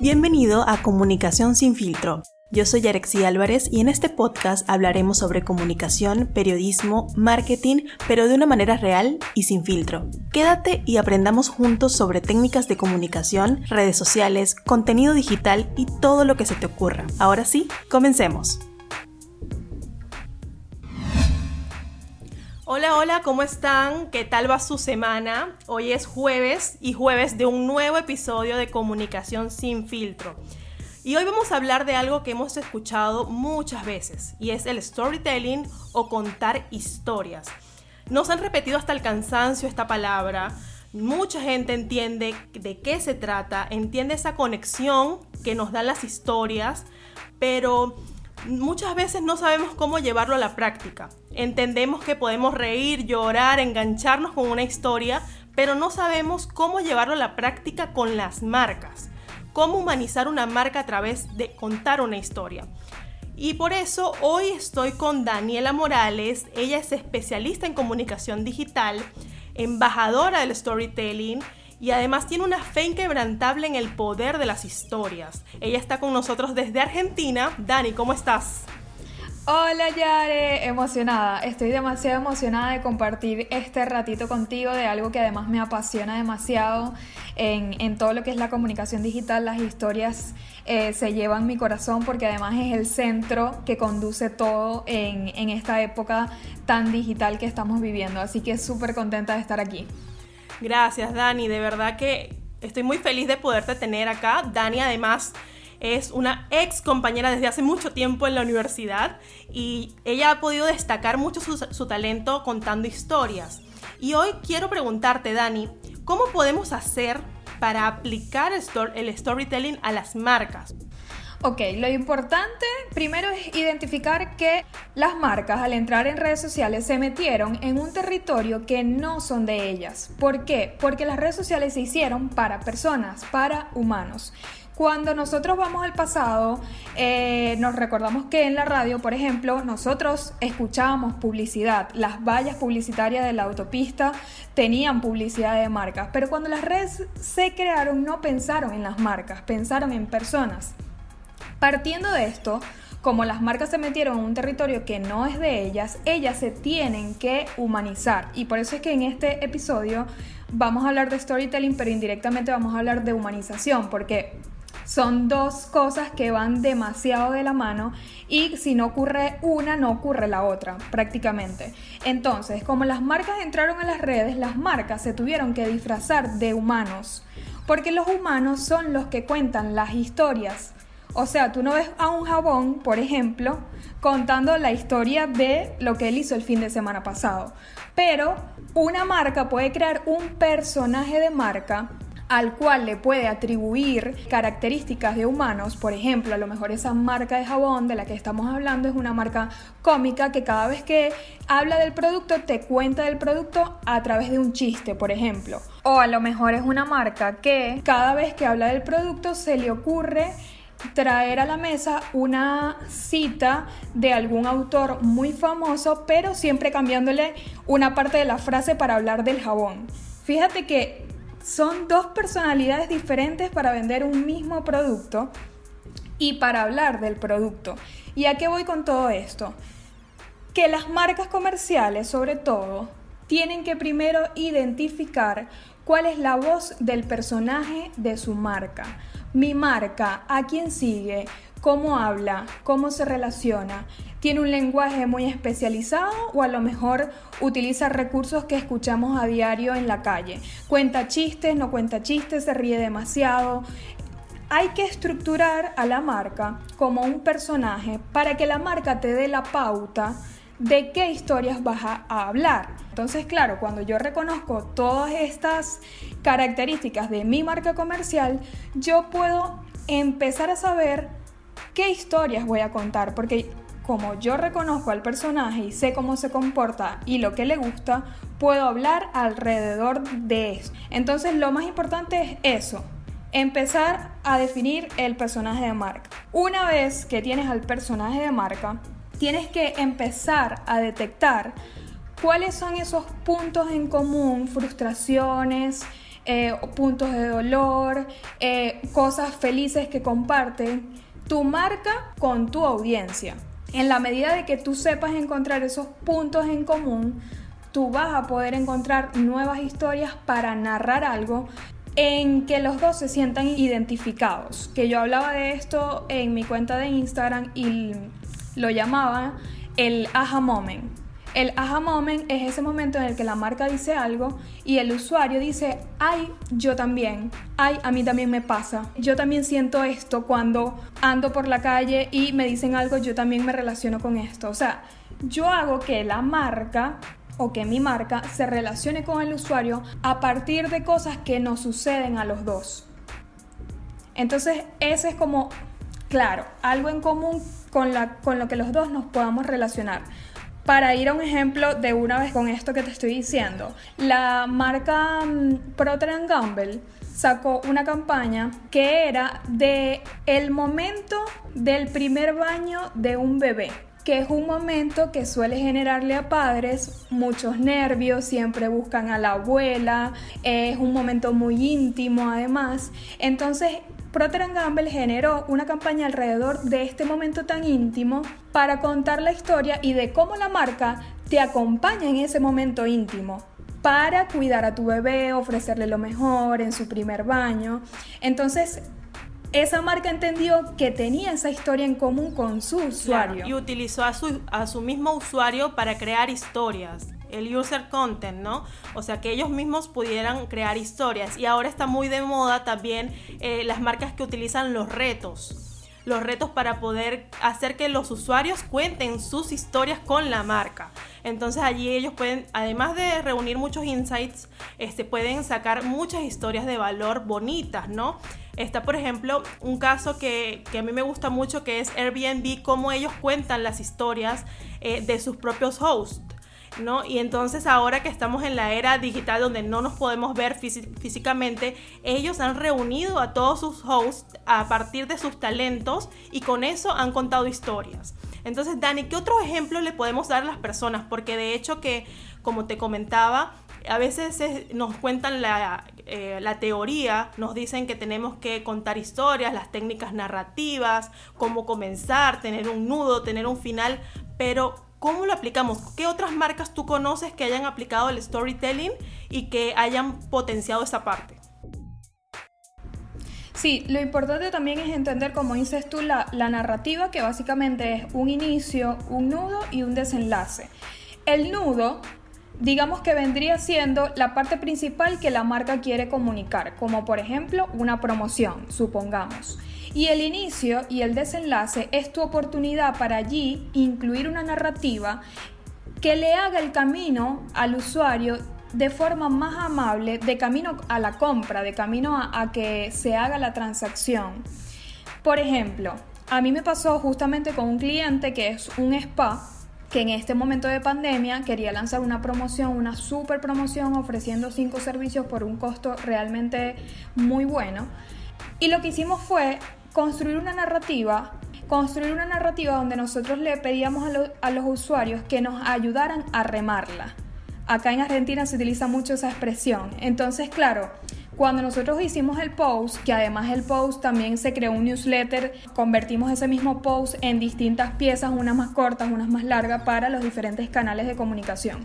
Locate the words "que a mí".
420.18-420.90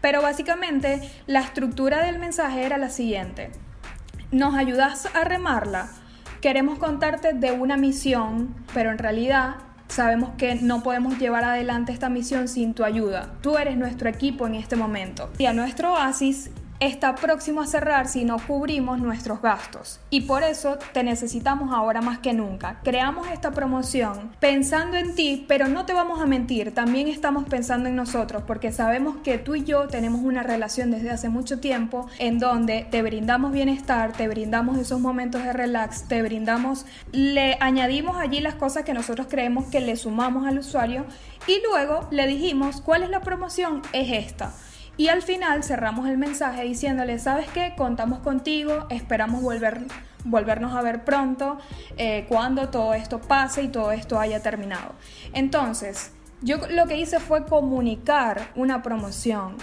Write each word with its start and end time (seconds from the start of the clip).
Pero 0.00 0.22
básicamente 0.22 1.08
la 1.28 1.42
estructura 1.42 2.04
del 2.04 2.18
mensaje 2.18 2.64
era 2.64 2.78
la 2.78 2.90
siguiente. 2.90 3.52
¿Nos 4.32 4.56
ayudas 4.56 5.06
a 5.14 5.22
remarla? 5.22 5.88
Queremos 6.44 6.78
contarte 6.78 7.32
de 7.32 7.52
una 7.52 7.78
misión, 7.78 8.54
pero 8.74 8.90
en 8.90 8.98
realidad 8.98 9.54
sabemos 9.88 10.32
que 10.36 10.56
no 10.56 10.82
podemos 10.82 11.18
llevar 11.18 11.42
adelante 11.42 11.90
esta 11.90 12.10
misión 12.10 12.48
sin 12.48 12.74
tu 12.74 12.84
ayuda. 12.84 13.32
Tú 13.40 13.56
eres 13.56 13.78
nuestro 13.78 14.10
equipo 14.10 14.46
en 14.46 14.54
este 14.54 14.76
momento. 14.76 15.30
Y 15.38 15.46
a 15.46 15.54
nuestro 15.54 15.94
oasis 15.94 16.50
está 16.80 17.14
próximo 17.14 17.60
a 17.60 17.66
cerrar 17.66 18.08
si 18.08 18.24
no 18.24 18.36
cubrimos 18.38 18.98
nuestros 18.98 19.40
gastos. 19.40 20.00
Y 20.10 20.22
por 20.22 20.42
eso 20.42 20.78
te 20.92 21.02
necesitamos 21.02 21.72
ahora 21.72 22.00
más 22.00 22.18
que 22.18 22.32
nunca. 22.32 22.80
Creamos 22.82 23.28
esta 23.28 23.52
promoción 23.52 24.32
pensando 24.40 24.96
en 24.96 25.14
ti, 25.14 25.44
pero 25.48 25.68
no 25.68 25.86
te 25.86 25.92
vamos 25.92 26.20
a 26.20 26.26
mentir, 26.26 26.74
también 26.74 27.08
estamos 27.08 27.44
pensando 27.44 27.88
en 27.88 27.96
nosotros 27.96 28.42
porque 28.46 28.72
sabemos 28.72 29.16
que 29.22 29.38
tú 29.38 29.54
y 29.54 29.64
yo 29.64 29.86
tenemos 29.88 30.22
una 30.22 30.42
relación 30.42 30.90
desde 30.90 31.10
hace 31.10 31.28
mucho 31.28 31.60
tiempo 31.60 32.08
en 32.18 32.38
donde 32.38 32.86
te 32.90 33.02
brindamos 33.02 33.52
bienestar, 33.52 34.12
te 34.12 34.28
brindamos 34.28 34.78
esos 34.78 35.00
momentos 35.00 35.42
de 35.42 35.52
relax, 35.52 36.08
te 36.08 36.22
brindamos, 36.22 36.86
le 37.12 37.56
añadimos 37.60 38.16
allí 38.16 38.40
las 38.40 38.54
cosas 38.54 38.84
que 38.84 38.94
nosotros 38.94 39.26
creemos 39.30 39.66
que 39.66 39.80
le 39.80 39.96
sumamos 39.96 40.46
al 40.46 40.58
usuario 40.58 41.06
y 41.46 41.60
luego 41.62 42.08
le 42.10 42.26
dijimos 42.26 42.80
cuál 42.80 43.02
es 43.02 43.10
la 43.10 43.20
promoción, 43.20 43.82
es 43.92 44.26
esta. 44.26 44.52
Y 44.96 45.08
al 45.08 45.22
final 45.22 45.64
cerramos 45.64 46.08
el 46.08 46.18
mensaje 46.18 46.62
diciéndole, 46.62 47.18
¿sabes 47.18 47.48
qué? 47.50 47.74
Contamos 47.76 48.20
contigo, 48.20 48.86
esperamos 48.90 49.42
volver, 49.42 49.86
volvernos 50.24 50.74
a 50.74 50.82
ver 50.82 51.04
pronto, 51.04 51.58
eh, 51.96 52.26
cuando 52.28 52.68
todo 52.68 52.94
esto 52.94 53.20
pase 53.20 53.64
y 53.64 53.68
todo 53.68 53.90
esto 53.90 54.20
haya 54.20 54.40
terminado. 54.40 54.92
Entonces, 55.32 56.12
yo 56.42 56.58
lo 56.70 56.86
que 56.86 56.98
hice 56.98 57.18
fue 57.18 57.44
comunicar 57.44 58.52
una 58.54 58.82
promoción, 58.82 59.56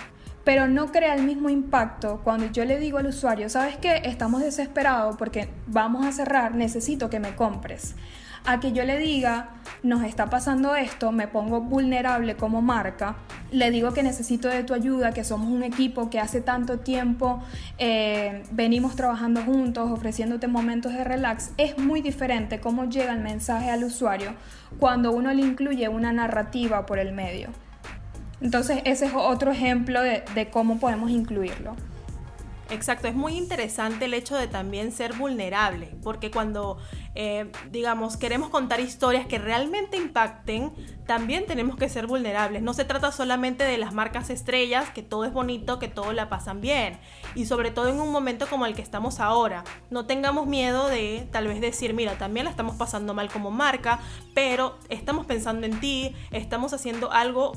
pero 0.43 0.67
no 0.67 0.91
crea 0.91 1.13
el 1.13 1.23
mismo 1.23 1.49
impacto 1.49 2.19
cuando 2.23 2.47
yo 2.47 2.65
le 2.65 2.79
digo 2.79 2.97
al 2.97 3.05
usuario, 3.05 3.49
¿sabes 3.49 3.77
qué? 3.77 4.01
Estamos 4.03 4.41
desesperados 4.41 5.15
porque 5.15 5.47
vamos 5.67 6.05
a 6.05 6.11
cerrar, 6.11 6.55
necesito 6.55 7.09
que 7.09 7.19
me 7.19 7.35
compres. 7.35 7.95
A 8.45 8.59
que 8.59 8.71
yo 8.71 8.83
le 8.83 8.97
diga, 8.97 9.49
nos 9.83 10.03
está 10.03 10.29
pasando 10.29 10.75
esto, 10.75 11.11
me 11.11 11.27
pongo 11.27 11.61
vulnerable 11.61 12.35
como 12.35 12.61
marca, 12.61 13.15
le 13.51 13.69
digo 13.69 13.93
que 13.93 14.03
necesito 14.03 14.47
de 14.47 14.63
tu 14.63 14.73
ayuda, 14.73 15.11
que 15.11 15.23
somos 15.23 15.49
un 15.49 15.63
equipo 15.63 16.09
que 16.09 16.19
hace 16.19 16.41
tanto 16.41 16.79
tiempo 16.79 17.41
eh, 17.77 18.43
venimos 18.51 18.95
trabajando 18.95 19.41
juntos, 19.43 19.91
ofreciéndote 19.91 20.47
momentos 20.47 20.93
de 20.93 21.03
relax, 21.03 21.51
es 21.57 21.77
muy 21.77 22.01
diferente 22.01 22.59
cómo 22.59 22.85
llega 22.85 23.13
el 23.13 23.21
mensaje 23.21 23.69
al 23.69 23.83
usuario 23.83 24.33
cuando 24.79 25.11
uno 25.11 25.33
le 25.33 25.41
incluye 25.41 25.87
una 25.89 26.11
narrativa 26.11 26.85
por 26.85 26.97
el 26.99 27.13
medio. 27.13 27.49
Entonces 28.41 28.81
ese 28.85 29.05
es 29.05 29.13
otro 29.15 29.51
ejemplo 29.51 30.01
de, 30.01 30.49
cómo 30.51 30.79
podemos 30.79 31.11
incluirlo. 31.11 31.75
Exacto, 32.71 33.09
es 33.09 33.15
muy 33.15 33.35
interesante 33.35 34.05
el 34.05 34.13
hecho 34.13 34.37
de 34.37 34.47
también 34.47 34.93
ser 34.93 35.13
vulnerable, 35.13 35.93
porque 36.01 36.31
cuando, 36.31 36.77
eh, 37.15 37.51
digamos, 37.69 38.15
queremos 38.15 38.49
contar 38.49 38.79
historias 38.79 39.25
que 39.25 39.39
realmente 39.39 39.97
impacten, 39.97 40.71
también 41.05 41.45
tenemos 41.45 41.75
que 41.75 41.89
ser 41.89 42.07
vulnerables. 42.07 42.61
No 42.61 42.73
se 42.73 42.85
trata 42.85 43.11
solamente 43.11 43.65
de 43.65 43.77
las 43.77 43.93
marcas 43.93 44.29
estrellas, 44.29 44.89
que 44.91 45.03
todo 45.03 45.25
es 45.25 45.33
bonito, 45.33 45.79
que 45.79 45.89
todo 45.89 46.13
la 46.13 46.29
pasan 46.29 46.61
bien, 46.61 46.97
y 47.35 47.45
sobre 47.45 47.71
todo 47.71 47.89
en 47.89 47.99
un 47.99 48.09
momento 48.09 48.47
como 48.47 48.65
el 48.65 48.73
que 48.73 48.81
estamos 48.81 49.19
ahora. 49.19 49.65
No 49.89 50.05
tengamos 50.05 50.47
miedo 50.47 50.87
de 50.87 51.27
tal 51.29 51.47
vez 51.47 51.59
decir, 51.59 51.93
mira, 51.93 52.17
también 52.17 52.45
la 52.45 52.51
estamos 52.51 52.77
pasando 52.77 53.13
mal 53.13 53.29
como 53.29 53.51
marca, 53.51 53.99
pero 54.33 54.77
estamos 54.87 55.25
pensando 55.25 55.67
en 55.67 55.77
ti, 55.81 56.15
estamos 56.31 56.71
haciendo 56.71 57.11
algo 57.11 57.51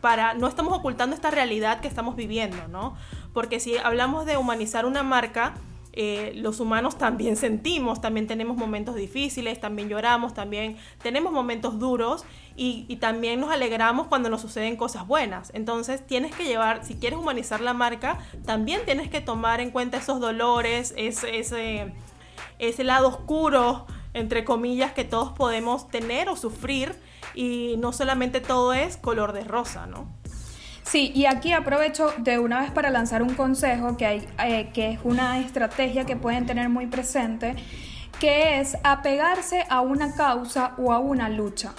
para, 0.00 0.34
no 0.34 0.46
estamos 0.46 0.76
ocultando 0.76 1.14
esta 1.14 1.30
realidad 1.30 1.80
que 1.80 1.88
estamos 1.88 2.16
viviendo, 2.16 2.68
¿no? 2.68 2.96
Porque 3.32 3.60
si 3.60 3.76
hablamos 3.76 4.26
de 4.26 4.36
humanizar 4.36 4.86
una 4.86 5.02
marca, 5.02 5.54
eh, 5.98 6.32
los 6.36 6.60
humanos 6.60 6.98
también 6.98 7.36
sentimos, 7.36 8.00
también 8.00 8.26
tenemos 8.26 8.56
momentos 8.56 8.94
difíciles, 8.94 9.58
también 9.58 9.88
lloramos, 9.88 10.34
también 10.34 10.76
tenemos 11.02 11.32
momentos 11.32 11.78
duros 11.78 12.24
y, 12.54 12.96
también 12.96 13.40
nos 13.40 13.50
alegramos 13.50 14.06
cuando 14.06 14.28
nos 14.28 14.42
suceden 14.42 14.76
cosas 14.76 15.06
buenas. 15.06 15.50
Entonces 15.54 16.06
tienes 16.06 16.34
que 16.34 16.44
llevar, 16.44 16.84
si 16.84 16.94
quieres 16.94 17.18
humanizar 17.18 17.60
la 17.60 17.72
marca, 17.72 18.18
también 18.44 18.82
tienes 18.84 19.08
que 19.08 19.20
tomar 19.20 19.60
en 19.60 19.70
cuenta 19.70 19.98
esos 19.98 20.20
dolores, 20.20 20.94
ese, 20.96 21.38
ese, 21.38 21.92
ese 22.58 22.84
lado 22.84 23.08
oscuro, 23.08 23.86
entre 24.14 24.44
comillas, 24.44 24.92
que 24.92 25.04
todos 25.04 25.32
podemos 25.32 25.88
tener 25.88 26.28
o 26.28 26.36
sufrir 26.36 26.94
y 27.36 27.76
no 27.78 27.92
solamente 27.92 28.40
todo 28.40 28.74
es 28.74 28.96
color 28.96 29.32
de 29.32 29.44
rosa, 29.44 29.86
¿no? 29.86 30.08
Sí, 30.82 31.12
y 31.14 31.26
aquí 31.26 31.52
aprovecho 31.52 32.12
de 32.18 32.38
una 32.38 32.60
vez 32.60 32.70
para 32.70 32.90
lanzar 32.90 33.22
un 33.22 33.34
consejo 33.34 33.96
que, 33.96 34.06
hay, 34.06 34.28
eh, 34.44 34.70
que 34.72 34.90
es 34.90 35.00
una 35.04 35.38
estrategia 35.40 36.06
que 36.06 36.16
pueden 36.16 36.46
tener 36.46 36.68
muy 36.68 36.86
presente, 36.86 37.54
que 38.18 38.60
es 38.60 38.76
apegarse 38.82 39.64
a 39.68 39.80
una 39.80 40.14
causa 40.14 40.74
o 40.78 40.92
a 40.92 40.98
una 40.98 41.28
lucha. 41.28 41.74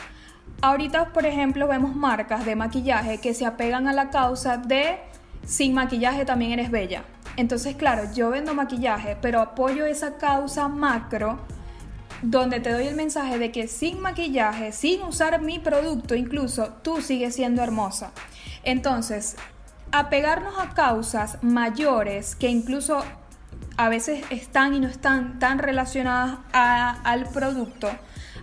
Ahorita, 0.61 1.13
por 1.13 1.25
ejemplo, 1.25 1.67
vemos 1.67 1.95
marcas 1.95 2.45
de 2.45 2.55
maquillaje 2.55 3.19
que 3.19 3.33
se 3.33 3.45
apegan 3.45 3.87
a 3.87 3.93
la 3.93 4.09
causa 4.09 4.57
de 4.57 4.97
sin 5.45 5.73
maquillaje 5.73 6.25
también 6.25 6.51
eres 6.51 6.69
bella. 6.69 7.03
Entonces, 7.37 7.75
claro, 7.75 8.03
yo 8.13 8.29
vendo 8.29 8.53
maquillaje, 8.53 9.17
pero 9.21 9.39
apoyo 9.39 9.85
esa 9.85 10.17
causa 10.17 10.67
macro 10.67 11.39
donde 12.21 12.59
te 12.59 12.71
doy 12.71 12.88
el 12.88 12.95
mensaje 12.95 13.38
de 13.38 13.51
que 13.51 13.67
sin 13.67 14.00
maquillaje, 14.00 14.71
sin 14.71 15.03
usar 15.03 15.41
mi 15.41 15.59
producto 15.59 16.15
incluso, 16.15 16.74
tú 16.81 17.01
sigues 17.01 17.36
siendo 17.36 17.62
hermosa. 17.62 18.12
Entonces, 18.63 19.36
apegarnos 19.91 20.55
a 20.59 20.74
causas 20.74 21.38
mayores 21.41 22.36
que 22.36 22.50
incluso 22.50 23.03
a 23.77 23.89
veces 23.89 24.25
están 24.29 24.74
y 24.74 24.79
no 24.79 24.88
están 24.88 25.39
tan 25.39 25.59
relacionadas 25.59 26.39
al 26.53 27.29
producto, 27.29 27.89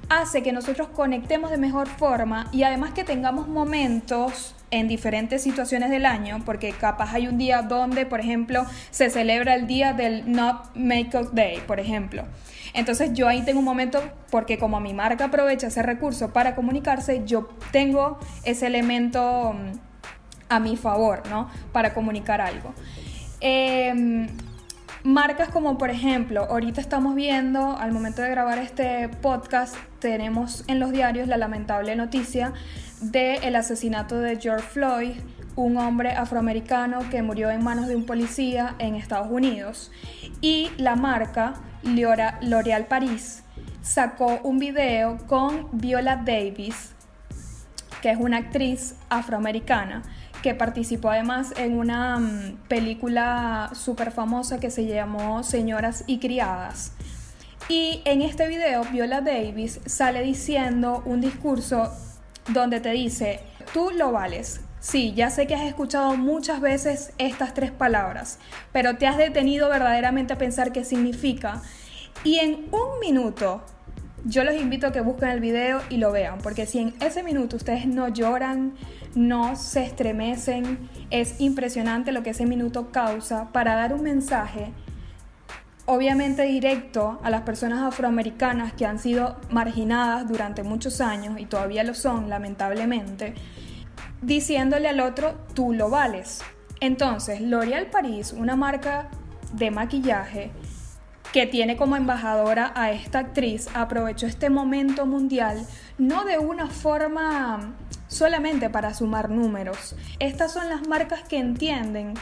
hace 0.09 0.43
que 0.43 0.53
nosotros 0.53 0.89
conectemos 0.89 1.51
de 1.51 1.59
mejor 1.59 1.89
forma 1.89 2.47
y 2.53 2.63
además 2.63 2.93
que 2.93 3.05
tengamos 3.05 3.49
momentos 3.49 4.55
en 4.75 4.89
diferentes 4.89 5.41
situaciones 5.41 5.89
del 5.89 6.05
año, 6.05 6.43
porque 6.45 6.73
capaz 6.73 7.15
hay 7.15 7.29
un 7.29 7.39
día 7.39 7.63
donde, 7.63 8.07
por 8.07 8.19
ejemplo, 8.19 8.67
se 8.91 9.09
celebra 9.09 9.55
el 9.55 9.69
día 9.69 9.93
del 9.93 10.31
Not 10.31 10.75
Makeup 10.75 11.33
Day, 11.33 11.61
por 11.65 11.79
ejemplo. 11.79 12.25
Entonces 12.75 13.13
yo 13.13 13.29
ahí 13.29 13.43
tengo 13.43 13.61
un 13.61 13.65
momento, 13.65 14.03
porque 14.33 14.59
como 14.59 14.81
mi 14.81 14.93
marca 14.93 15.27
aprovecha 15.27 15.69
ese 15.69 15.83
recurso 15.83 16.33
para 16.33 16.57
comunicarse, 16.57 17.23
yo 17.25 17.49
tengo 17.71 18.19
ese 18.43 18.67
elemento 18.67 19.53
mm, 19.53 19.79
a 20.49 20.59
mi 20.59 20.77
favor, 20.77 21.23
¿no? 21.31 21.49
Para 21.73 21.95
comunicar 21.95 22.41
algo. 22.41 22.75
Em, 23.41 24.27
marcas 25.05 25.51
como 25.51 25.79
por 25.79 25.91
ejemplo, 25.91 26.47
ahorita 26.51 26.81
estamos 26.81 27.15
viendo, 27.15 27.77
al 27.77 27.93
momento 27.93 28.23
de 28.23 28.31
grabar 28.31 28.59
este 28.59 29.09
podcast, 29.09 29.77
tenemos 30.01 30.65
en 30.67 30.81
los 30.81 30.91
diarios 30.91 31.29
la 31.29 31.37
lamentable 31.37 31.95
noticia 31.95 32.55
del 33.01 33.57
asesinato 33.57 34.19
de 34.19 34.37
George 34.41 34.67
Floyd, 34.67 35.13
un 35.57 35.77
hombre 35.77 36.13
afroamericano 36.13 37.09
que 37.11 37.23
murió 37.23 37.51
en 37.51 37.63
manos 37.63 37.87
de 37.87 37.97
un 37.97 38.07
policía 38.07 38.75
en 38.79 38.95
Estados 38.95 39.31
Unidos. 39.31 39.91
Y 40.41 40.71
la 40.77 40.97
marca 40.97 41.55
L'Oréal 41.83 42.87
Paris 42.87 43.43
sacó 43.83 44.41
un 44.43 44.59
video 44.59 45.19
con 45.27 45.69
Viola 45.73 46.17
Davis, 46.17 46.93
que 48.03 48.11
es 48.11 48.19
una 48.19 48.39
actriz 48.39 48.97
afroamericana 49.09 50.03
que 50.43 50.55
participó 50.55 51.09
además 51.09 51.55
en 51.57 51.79
una 51.79 52.19
mm, 52.19 52.69
película 52.69 53.71
súper 53.73 54.11
famosa 54.11 54.61
que 54.61 54.71
se 54.71 54.85
llamó 54.85 55.43
Señoras 55.43 56.05
y 56.07 56.19
Criadas. 56.19 56.93
Y 57.69 58.03
en 58.05 58.21
este 58.21 58.47
video 58.47 58.85
Viola 58.85 59.23
Davis 59.23 59.81
sale 59.87 60.23
diciendo 60.23 61.03
un 61.07 61.23
discurso 61.23 61.91
donde 62.49 62.81
te 62.81 62.91
dice, 62.91 63.41
tú 63.73 63.91
lo 63.91 64.13
vales. 64.13 64.61
Sí, 64.81 65.15
ya 65.15 65.31
sé 65.31 65.47
que 65.47 65.55
has 65.55 65.63
escuchado 65.63 66.15
muchas 66.17 66.61
veces 66.61 67.15
estas 67.17 67.55
tres 67.55 67.71
palabras, 67.71 68.39
pero 68.71 68.97
te 68.97 69.07
has 69.07 69.17
detenido 69.17 69.71
verdaderamente 69.71 70.35
a 70.35 70.39
pensar 70.39 70.73
qué 70.73 70.85
significa. 70.85 71.63
Y 72.23 72.39
en 72.39 72.67
un 72.71 73.01
minuto, 73.01 73.63
yo 74.27 74.45
los 74.45 74.55
invito 74.55 74.87
a 74.87 74.93
que 74.93 75.01
busquen 75.01 75.31
el 75.31 75.41
video 75.41 75.81
y 75.89 75.97
lo 75.97 76.13
vean, 76.13 76.39
porque 76.39 76.67
si 76.67 76.81
en 76.81 76.95
ese 77.01 77.23
minuto 77.23 77.57
ustedes 77.57 77.87
no 77.87 78.09
lloran, 78.09 78.75
no 79.15 79.57
se 79.57 79.85
estremecen, 79.85 80.91
es 81.11 81.41
impresionante 81.41 82.13
lo 82.13 82.23
que 82.23 82.31
ese 82.31 82.45
minuto 82.45 82.91
causa 82.91 83.53
para 83.53 83.75
dar 83.77 83.95
un 83.95 84.03
mensaje 84.03 84.73
obviamente 85.87 86.43
directo 86.45 87.21
a 87.23 87.31
las 87.31 87.43
personas 87.43 87.83
afroamericanas 87.83 88.73
que 88.73 88.87
han 88.87 88.99
sido 88.99 89.37
marginadas 89.51 90.27
durante 90.29 90.63
muchos 90.63 91.01
años 91.01 91.39
y 91.39 91.47
todavía 91.47 91.85
lo 91.85 91.95
son, 91.95 92.29
lamentablemente, 92.29 93.35
diciéndole 94.23 94.89
al 94.89 95.01
otro, 95.01 95.35
tú 95.55 95.73
lo 95.73 95.91
vales. 95.91 96.43
Entonces, 96.81 97.41
L'Oréal 97.41 97.87
Paris, 97.87 98.33
una 98.33 98.57
marca 98.57 99.09
de 99.53 99.71
maquillaje 99.71 100.51
que 101.33 101.47
tiene 101.47 101.77
como 101.77 101.97
embajadora 101.97 102.73
a 102.75 102.93
esta 102.93 103.19
actriz, 103.19 103.69
aprovechó 103.75 104.27
este 104.27 104.51
momento 104.51 105.05
mundial 105.05 105.67
no 105.99 106.25
de 106.25 106.39
una 106.39 106.69
forma 106.69 107.75
solamente 108.09 108.71
para 108.71 108.95
sumar 108.95 109.31
números. 109.31 109.97
Estas 110.21 110.53
son 110.53 110.69
las 110.69 110.87
marcas 110.87 111.23
que 111.23 111.39
entienden 111.39 112.15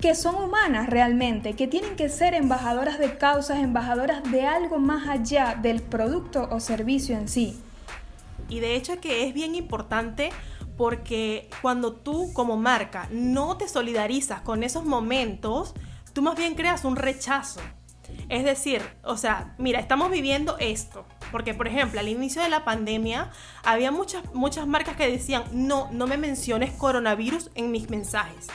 que 0.00 0.14
son 0.14 0.36
humanas 0.36 0.88
realmente, 0.88 1.54
que 1.54 1.66
tienen 1.66 1.96
que 1.96 2.08
ser 2.08 2.34
embajadoras 2.34 2.98
de 2.98 3.18
causas, 3.18 3.58
embajadoras 3.58 4.22
de 4.30 4.46
algo 4.46 4.78
más 4.78 5.08
allá 5.08 5.58
del 5.60 5.82
producto 5.82 6.48
o 6.50 6.60
servicio 6.60 7.16
en 7.16 7.28
sí. 7.28 7.60
Y 8.48 8.60
de 8.60 8.76
hecho 8.76 9.00
que 9.00 9.26
es 9.26 9.34
bien 9.34 9.54
importante 9.54 10.30
porque 10.76 11.50
cuando 11.60 11.92
tú 11.92 12.32
como 12.32 12.56
marca 12.56 13.08
no 13.10 13.56
te 13.56 13.66
solidarizas 13.66 14.40
con 14.42 14.62
esos 14.62 14.84
momentos, 14.84 15.74
tú 16.12 16.22
más 16.22 16.36
bien 16.36 16.54
creas 16.54 16.84
un 16.84 16.94
rechazo. 16.94 17.60
Es 18.28 18.44
decir, 18.44 18.80
o 19.02 19.16
sea, 19.16 19.54
mira, 19.58 19.80
estamos 19.80 20.10
viviendo 20.10 20.56
esto. 20.58 21.04
Porque, 21.30 21.52
por 21.52 21.66
ejemplo, 21.66 22.00
al 22.00 22.08
inicio 22.08 22.40
de 22.40 22.48
la 22.48 22.64
pandemia 22.64 23.30
había 23.64 23.90
muchas, 23.90 24.22
muchas 24.32 24.66
marcas 24.66 24.96
que 24.96 25.10
decían, 25.10 25.42
no, 25.52 25.90
no 25.92 26.06
me 26.06 26.16
menciones 26.16 26.72
coronavirus 26.72 27.50
en 27.54 27.70
mis 27.70 27.90
mensajes 27.90 28.46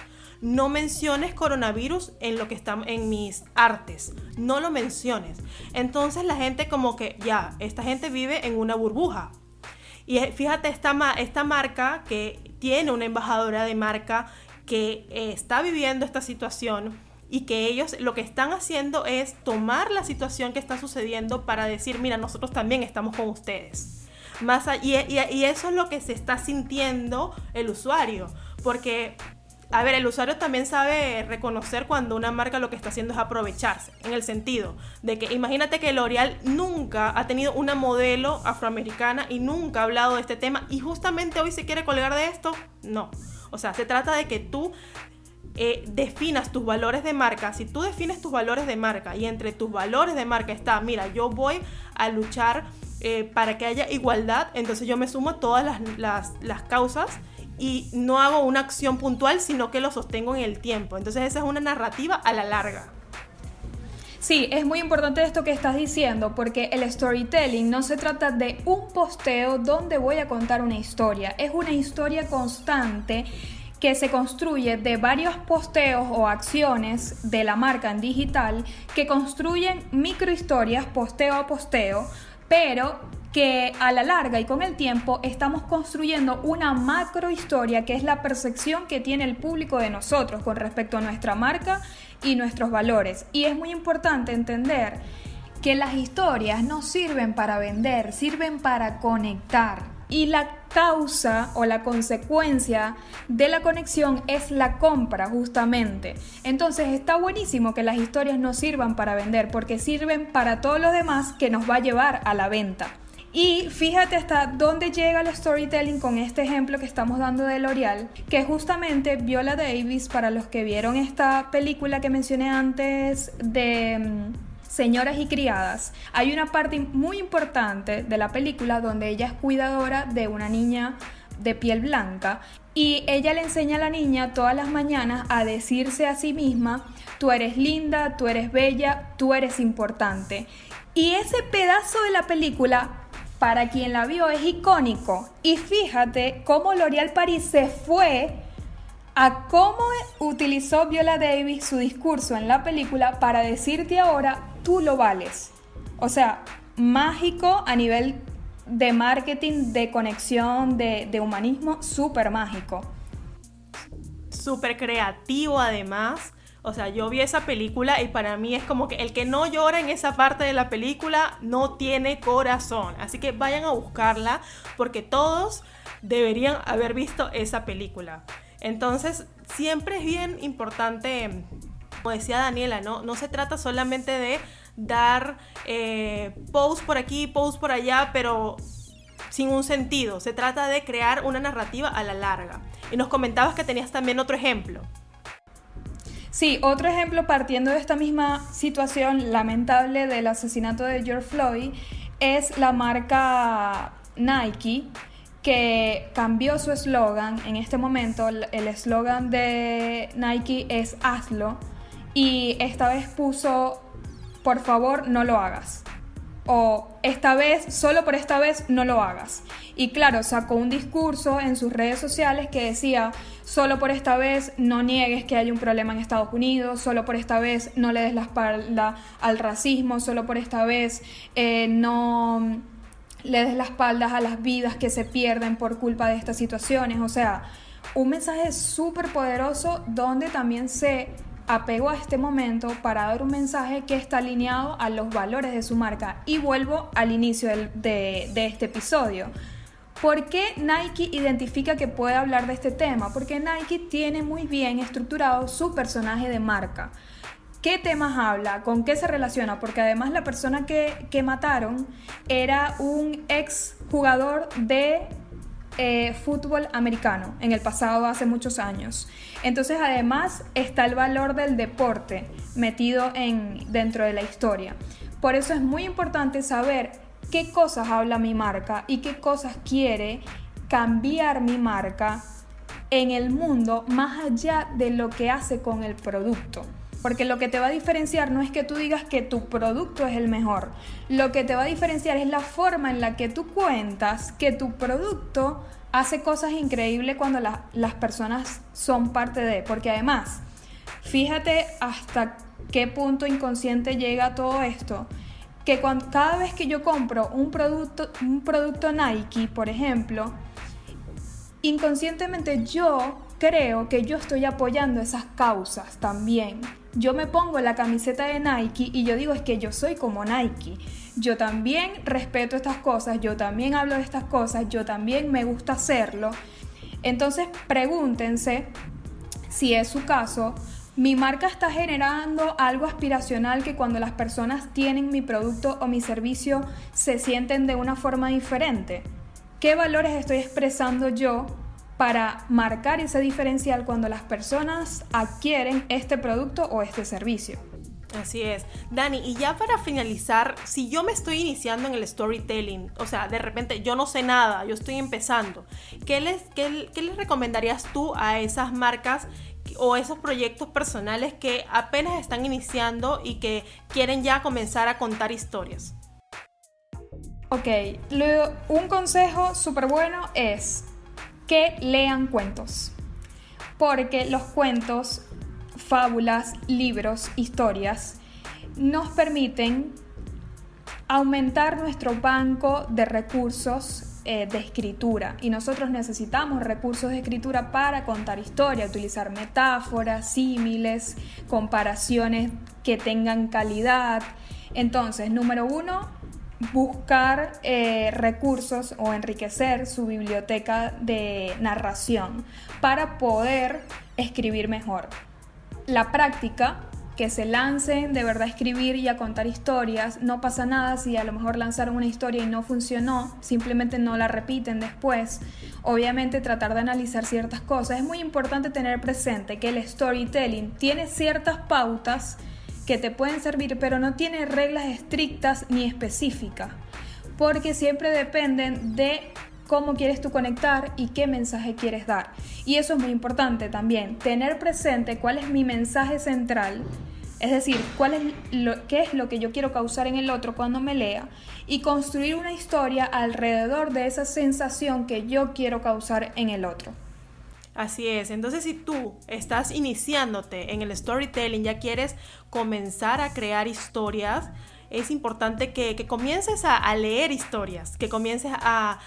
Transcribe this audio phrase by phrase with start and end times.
[0.43, 5.39] no menciones coronavirus en lo que está en mis artes, no lo menciones.
[5.73, 9.31] Entonces la gente como que ya, esta gente vive en una burbuja.
[10.05, 14.27] Y fíjate esta, esta marca que tiene una embajadora de marca
[14.65, 19.91] que eh, está viviendo esta situación y que ellos lo que están haciendo es tomar
[19.91, 24.03] la situación que está sucediendo para decir, mira, nosotros también estamos con ustedes.
[24.81, 24.93] Y,
[25.45, 28.27] eso es lo que se está sintiendo el usuario,
[28.63, 29.15] porque
[29.73, 33.19] a ver, el usuario también sabe reconocer cuando una marca lo que está haciendo es
[33.19, 39.25] aprovecharse, en el sentido de que imagínate que L'Oreal nunca ha tenido una modelo afroamericana
[39.29, 42.51] y nunca ha hablado de este tema y justamente hoy se quiere colgar de esto.
[42.83, 43.09] No.
[43.49, 44.73] O sea, se trata de que tú
[45.55, 49.53] eh, definas tus valores de marca, si tú defines tus valores de marca y entre
[49.53, 51.59] tus valores de marca está, mira, yo voy
[51.95, 52.65] a luchar
[52.99, 57.19] eh, para que haya igualdad, entonces yo me sumo a todas las, las causas
[57.57, 60.97] y no hago una acción puntual, sino que lo sostengo en el tiempo.
[60.97, 62.91] Entonces esa es una narrativa a la larga.
[64.19, 68.61] Sí, es muy importante esto que estás diciendo, porque el storytelling no se trata de
[68.63, 73.25] un posteo donde voy a contar una historia, es una historia constante
[73.81, 78.63] que se construye de varios posteos o acciones de la marca en digital
[78.95, 82.07] que construyen microhistorias posteo a posteo,
[82.47, 83.01] pero
[83.33, 88.03] que a la larga y con el tiempo estamos construyendo una macro historia que es
[88.03, 91.81] la percepción que tiene el público de nosotros con respecto a nuestra marca
[92.23, 93.25] y nuestros valores.
[93.33, 95.01] Y es muy importante entender
[95.63, 99.91] que las historias no sirven para vender, sirven para conectar.
[100.09, 102.97] Y la causa o la consecuencia
[103.29, 106.13] de la conexión es la compra justamente.
[106.43, 110.91] Entonces está buenísimo que las historias no sirvan para vender porque sirven para todo lo
[110.91, 112.89] demás que nos va a llevar a la venta.
[113.35, 118.07] Y fíjate hasta dónde llega el storytelling con este ejemplo que estamos dando de L'Oreal,
[118.29, 124.33] que justamente Viola Davis, para los que vieron esta película que mencioné antes de mm,
[124.69, 130.05] Señoras y Criadas, hay una parte muy importante de la película donde ella es cuidadora
[130.05, 130.97] de una niña
[131.39, 132.41] de piel blanca
[132.75, 136.85] y ella le enseña a la niña todas las mañanas a decirse a sí misma,
[137.17, 140.45] tú eres linda, tú eres bella, tú eres importante.
[140.95, 143.02] Y ese pedazo de la película
[143.43, 145.27] para quien la vio es icónico.
[145.41, 148.33] Y fíjate cómo L'Oréal Paris se fue
[149.15, 149.83] a cómo
[150.19, 155.51] utilizó Viola Davis su discurso en la película para decirte ahora, tú lo vales.
[155.97, 156.45] O sea,
[156.77, 158.15] mágico a nivel
[158.65, 162.79] de marketing, de conexión, de, de humanismo, súper mágico.
[164.29, 166.31] Súper creativo además.
[166.65, 169.45] O sea, yo vi esa película y para mí es como que el que no
[169.45, 172.95] llora en esa parte de la película no tiene corazón.
[172.99, 174.41] Así que vayan a buscarla
[174.77, 175.63] porque todos
[176.01, 178.23] deberían haber visto esa película.
[178.61, 181.43] Entonces, siempre es bien importante,
[182.01, 183.03] como decía Daniela, ¿no?
[183.03, 184.39] No se trata solamente de
[184.77, 188.55] dar eh, post por aquí, post por allá, pero
[189.29, 190.21] sin un sentido.
[190.21, 192.61] Se trata de crear una narrativa a la larga.
[192.89, 194.81] Y nos comentabas que tenías también otro ejemplo.
[196.33, 201.73] Sí, otro ejemplo partiendo de esta misma situación lamentable del asesinato de George Floyd
[202.19, 204.85] es la marca Nike
[205.43, 207.39] que cambió su eslogan.
[207.45, 211.59] En este momento el eslogan de Nike es hazlo
[212.15, 213.79] y esta vez puso
[214.43, 215.83] por favor no lo hagas
[216.45, 219.43] o esta vez, solo por esta vez, no lo hagas.
[219.75, 223.11] Y claro, sacó un discurso en sus redes sociales que decía,
[223.43, 227.15] solo por esta vez no niegues que hay un problema en Estados Unidos, solo por
[227.15, 231.01] esta vez no le des la espalda al racismo, solo por esta vez
[231.35, 232.61] eh, no
[233.23, 236.99] le des la espalda a las vidas que se pierden por culpa de estas situaciones.
[236.99, 237.43] O sea,
[237.95, 241.09] un mensaje súper poderoso donde también se
[241.47, 245.63] apego a este momento para dar un mensaje que está alineado a los valores de
[245.63, 246.21] su marca.
[246.25, 249.27] Y vuelvo al inicio de, este episodio.
[250.01, 253.13] ¿Por qué Nike identifica que puede hablar de este tema?
[253.13, 256.91] Porque Nike tiene muy bien estructurado su personaje de marca.
[257.61, 258.61] ¿Qué temas habla?
[258.63, 259.61] ¿Con qué se relaciona?
[259.61, 261.87] Porque además la persona que, que mataron
[262.27, 265.07] era un ex jugador de
[265.77, 269.07] eh, fútbol americano en el pasado hace muchos años.
[269.43, 274.75] Entonces además está el valor del deporte metido en, dentro de la historia.
[275.21, 276.91] Por eso es muy importante saber
[277.31, 280.21] qué cosas habla mi marca y qué cosas quiere
[280.67, 282.23] cambiar mi marca
[282.89, 286.63] en el mundo más allá de lo que hace con el producto.
[287.03, 290.07] Porque lo que te va a diferenciar no es que tú digas que tu producto
[290.07, 290.71] es el mejor.
[291.09, 294.53] Lo que te va a diferenciar es la forma en la que tú cuentas que
[294.53, 299.63] tu producto hace cosas increíbles cuando las personas son parte de.
[299.63, 300.39] Porque además,
[301.01, 302.37] fíjate hasta
[302.71, 305.05] qué punto inconsciente llega todo esto.
[305.65, 310.33] Que cuando, cada vez que yo compro un producto, un producto Nike, por ejemplo,
[311.61, 313.17] inconscientemente yo
[313.49, 316.61] creo que yo estoy apoyando esas causas también.
[316.93, 320.23] Yo me pongo la camiseta de Nike y yo digo es que yo soy como
[320.23, 320.77] Nike.
[321.17, 325.73] Yo también respeto estas cosas, yo también hablo de estas cosas, yo también me gusta
[325.73, 326.31] hacerlo.
[327.01, 328.67] Entonces pregúntense
[329.49, 330.55] si es su caso,
[330.95, 335.99] mi marca está generando algo aspiracional que cuando las personas tienen mi producto o mi
[335.99, 336.61] servicio
[336.93, 339.03] se sienten de una forma diferente.
[339.59, 341.45] ¿Qué valores estoy expresando yo
[342.03, 347.57] para marcar ese diferencial cuando las personas adquieren este producto o este servicio?
[348.19, 348.65] Así es.
[348.91, 353.29] Dani, y ya para finalizar, si yo me estoy iniciando en el storytelling, o sea,
[353.29, 355.65] de repente yo no sé nada, yo estoy empezando,
[356.05, 359.29] ¿qué les, qué, qué les recomendarías tú a esas marcas
[359.77, 365.31] o esos proyectos personales que apenas están iniciando y que quieren ya comenzar a contar
[365.31, 365.95] historias?
[367.47, 367.67] Ok,
[368.67, 370.83] un consejo súper bueno es
[371.53, 372.91] que lean cuentos.
[373.77, 375.21] Porque los cuentos,
[375.77, 378.17] fábulas, libros, historias,
[378.75, 379.93] nos permiten
[381.07, 388.03] aumentar nuestro banco de recursos eh, de escritura y nosotros necesitamos recursos de escritura para
[388.03, 392.49] contar historia, utilizar metáforas, símiles, comparaciones
[392.83, 394.23] que tengan calidad.
[394.73, 396.09] Entonces, número uno,
[396.71, 402.45] buscar eh, recursos o enriquecer su biblioteca de narración
[402.81, 403.81] para poder
[404.17, 405.09] escribir mejor.
[405.87, 410.21] La práctica que se lancen de verdad a escribir y a contar historias.
[410.21, 414.17] No pasa nada si a lo mejor lanzaron una historia y no funcionó, simplemente no
[414.17, 415.41] la repiten después.
[415.83, 417.99] Obviamente tratar de analizar ciertas cosas.
[417.99, 422.37] Es muy importante tener presente que el storytelling tiene ciertas pautas
[422.85, 426.69] que te pueden servir, pero no tiene reglas estrictas ni específicas,
[427.37, 429.21] porque siempre dependen de
[429.67, 432.31] cómo quieres tú conectar y qué mensaje quieres dar.
[432.65, 436.83] Y eso es muy importante también, tener presente cuál es mi mensaje central,
[437.39, 440.55] es decir, cuál es lo, qué es lo que yo quiero causar en el otro
[440.55, 441.27] cuando me lea
[441.67, 446.93] y construir una historia alrededor de esa sensación que yo quiero causar en el otro.
[447.75, 452.15] Así es, entonces si tú estás iniciándote en el storytelling, ya quieres
[452.51, 454.51] comenzar a crear historias,
[454.93, 458.99] es importante que, comiences a, leer historias, que comiences a,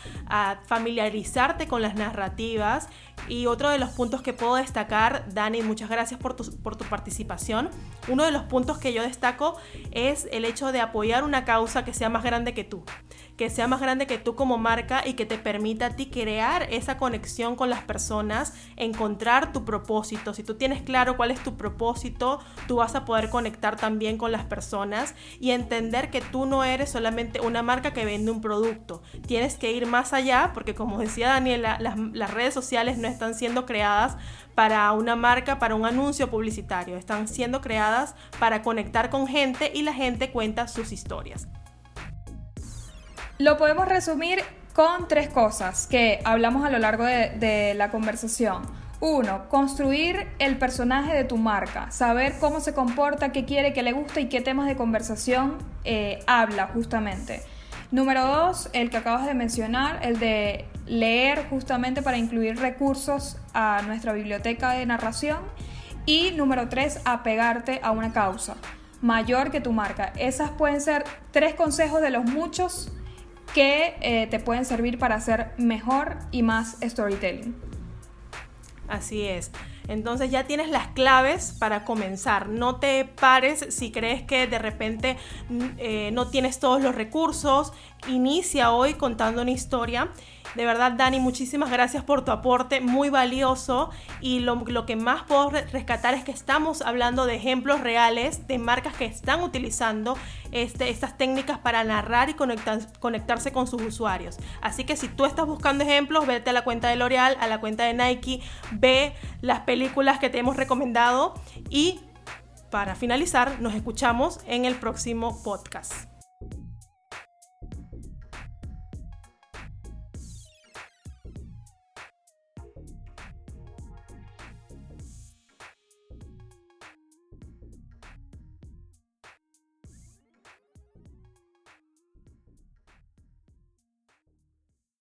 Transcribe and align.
familiarizarte 0.67 1.69
con 1.69 1.81
las 1.81 1.95
narrativas. 1.95 2.89
Y 3.29 3.47
otro 3.47 3.71
de 3.71 3.79
los 3.79 3.91
puntos 3.91 4.21
que 4.21 4.33
puedo 4.33 4.57
destacar, 4.57 5.33
Dani, 5.33 5.63
muchas 5.63 5.89
gracias 5.89 6.19
por 6.19 6.35
tu, 6.35 6.61
por 6.61 6.77
tu 6.77 6.85
participación. 6.85 7.71
Uno 8.09 8.25
de 8.25 8.33
los 8.33 8.43
puntos 8.43 8.79
que 8.79 8.93
yo 8.93 9.03
destaco 9.03 9.57
es 9.93 10.29
el 10.33 10.45
hecho 10.45 10.73
de 10.73 10.81
apoyar 10.81 11.23
una 11.23 11.45
causa 11.45 11.85
que 11.85 11.95
sea 11.95 12.09
más 12.09 12.25
grande 12.25 12.53
que 12.53 12.65
tú 12.65 12.85
que 13.37 13.51
sea 13.51 13.69
más 13.69 13.81
grande 13.81 14.07
que 14.07 14.19
tú 14.19 14.35
como 14.35 14.59
marca 14.59 15.07
y 15.07 15.15
que 15.15 15.27
te 15.27 15.39
permita 15.39 15.87
a 15.87 15.91
ti 15.91 16.07
crear 16.07 16.63
esa 16.71 16.97
conexión 16.97 17.55
con 17.57 17.71
las 17.71 17.83
personas, 17.83 18.55
encontrar 18.77 19.53
tu 19.53 19.65
propósito. 19.65 20.33
Si 20.33 20.43
tú 20.43 20.55
tienes 20.55 20.83
claro 20.83 21.17
cuál 21.17 21.31
es 21.31 21.43
tu 21.43 21.57
propósito, 21.57 22.41
tú 22.67 22.77
vas 22.77 22.95
a 22.95 23.05
poder 23.05 23.29
conectar 23.31 23.77
también 23.77 24.17
con 24.17 24.33
las 24.33 24.45
personas 24.45 25.15
y 25.39 25.51
entender 25.51 26.11
que 26.11 26.21
tú 26.21 26.47
no 26.47 26.65
eres 26.65 26.91
solamente 26.91 27.41
una 27.41 27.63
marca 27.63 27.93
que 27.93 28.05
vende 28.05 28.31
un 28.31 28.41
producto. 28.41 29.03
Tienes 29.27 29.57
que 29.57 29.73
ir 29.73 29.87
más 29.87 30.13
allá 30.13 30.53
porque 30.55 30.75
como 30.75 30.99
decía 30.99 31.29
Daniela, 31.29 31.79
las, 31.81 31.99
las 31.99 32.33
redes 32.33 32.55
sociales 32.55 32.99
no 32.99 33.09
están 33.09 33.35
siendo 33.35 33.67
creadas 33.67 34.17
para 34.55 34.91
una 34.93 35.17
marca, 35.17 35.59
para 35.59 35.75
un 35.75 35.85
anuncio 35.85 36.31
publicitario. 36.31 36.97
Están 36.97 37.29
siendo 37.29 37.61
creadas 37.61 38.15
para 38.41 38.63
conectar 38.63 39.11
con 39.11 39.27
gente 39.27 39.71
y 39.75 39.83
la 39.83 39.93
gente 39.93 40.31
cuenta 40.31 40.67
sus 40.69 40.93
historias. 40.93 41.47
Lo 43.39 43.59
podemos 43.59 43.87
resumir 43.87 44.43
con 44.73 45.09
tres 45.09 45.29
cosas 45.29 45.87
que 45.87 46.21
hablamos 46.25 46.65
a 46.65 46.71
lo 46.71 46.79
largo 46.79 47.05
de, 47.05 47.75
la 47.77 47.91
conversación. 47.91 48.63
Uno, 49.01 49.51
construir 49.51 50.27
el 50.39 50.57
personaje 50.57 51.13
de 51.13 51.25
tu 51.25 51.37
marca, 51.37 51.91
saber 51.91 52.39
cómo 52.41 52.61
se 52.61 52.73
comporta, 52.73 53.33
qué 53.33 53.45
quiere, 53.45 53.75
qué 53.75 53.83
le 53.83 53.93
gusta 53.93 54.21
y 54.21 54.31
qué 54.31 54.41
temas 54.41 54.67
de 54.67 54.75
conversación 54.75 55.59
eh, 55.85 56.21
habla 56.27 56.69
justamente. 56.69 57.43
Número 57.91 58.27
dos, 58.27 58.71
el 58.73 58.89
que 58.89 58.97
acabas 58.97 59.27
de 59.27 59.35
mencionar, 59.35 59.99
el 60.03 60.19
de 60.19 60.65
leer 60.87 61.47
justamente 61.51 62.01
para 62.01 62.17
incluir 62.17 62.59
recursos 62.59 63.37
a 63.53 63.83
nuestra 63.87 64.15
biblioteca 64.15 64.71
de 64.71 64.87
narración. 64.87 65.41
Y 66.07 66.31
número 66.31 66.71
tres, 66.71 67.01
apegarte 67.05 67.81
a 67.83 67.91
una 67.91 68.15
causa 68.15 68.57
mayor 69.03 69.51
que 69.51 69.61
tu 69.61 69.73
marca. 69.73 70.15
Esas 70.17 70.51
pueden 70.53 70.81
ser 70.81 71.05
tres 71.33 71.55
consejos 71.55 72.01
de 72.01 72.09
los 72.09 72.25
muchos 72.25 72.91
que 73.55 73.97
eh, 74.01 74.27
te 74.29 74.41
pueden 74.41 74.65
servir 74.65 74.99
para 74.99 75.15
hacer 75.15 75.53
mejor 75.57 76.19
y 76.31 76.43
más 76.43 76.77
storytelling. 76.83 77.57
Así 78.89 79.23
es. 79.23 79.51
Entonces 79.89 80.31
ya 80.31 80.45
tienes 80.45 80.69
las 80.69 80.89
claves 80.89 81.55
para 81.59 81.85
comenzar. 81.85 82.49
No 82.49 82.77
te 82.77 83.05
pares 83.05 83.67
si 83.71 83.93
crees 83.93 84.23
que 84.23 84.47
de 84.47 84.59
repente 84.59 85.17
mm, 85.49 85.65
eh, 85.79 86.11
no 86.13 86.29
tienes 86.29 86.59
todos 86.59 86.83
los 86.83 86.95
recursos. 86.95 87.73
Inicia 88.09 88.71
hoy 88.71 88.95
contando 88.95 89.43
una 89.43 89.51
historia. 89.51 90.11
De 90.55 90.65
verdad, 90.65 90.93
Dani, 90.93 91.21
muchísimas 91.21 91.71
gracias 91.71 92.03
por 92.03 92.25
tu 92.25 92.31
aporte, 92.31 92.81
muy 92.81 93.11
valioso. 93.11 93.91
Y 94.21 94.41
lo, 94.41 94.87
que 94.87 94.97
más 94.97 95.25
puedo 95.25 95.51
rescatar 95.51 96.15
es 96.15 96.25
que 96.25 96.31
estamos 96.31 96.81
hablando 96.81 97.27
de 97.27 97.35
ejemplos 97.35 97.81
reales 97.81 98.47
de 98.47 98.59
marcas 98.59 98.95
que 98.95 99.05
están 99.05 99.43
utilizando 99.43 100.17
este, 100.53 100.89
estas 100.89 101.19
técnicas 101.19 101.59
para 101.59 101.85
narrar 101.85 102.31
y 102.31 102.35
conectarse 102.35 103.53
con 103.53 103.67
sus 103.67 103.83
usuarios. 103.83 104.39
Así 104.63 104.85
que 104.85 104.97
si 104.97 105.09
tú 105.09 105.27
estás 105.27 105.47
buscando 105.47 105.85
ejemplos, 105.85 106.27
vete 106.27 106.51
a 106.51 106.53
la 106.55 106.65
cuenta 106.65 106.89
de 106.89 106.97
L'Oreal, 106.97 107.37
a 107.41 107.49
la 107.49 107.61
cuenta 107.61 107.85
de 107.85 107.93
Nike, 107.93 108.41
ve 108.73 109.15
las 109.43 109.61
películas 109.61 110.19
que 110.19 110.31
te 110.31 110.39
hemos 110.39 110.57
recomendado 110.57 111.35
y 111.69 112.01
para 112.71 112.95
finalizar, 112.95 113.61
nos 113.61 113.75
escuchamos 113.75 114.41
en 114.47 114.65
el 114.65 114.75
próximo 114.75 115.43
podcast. 115.43 116.16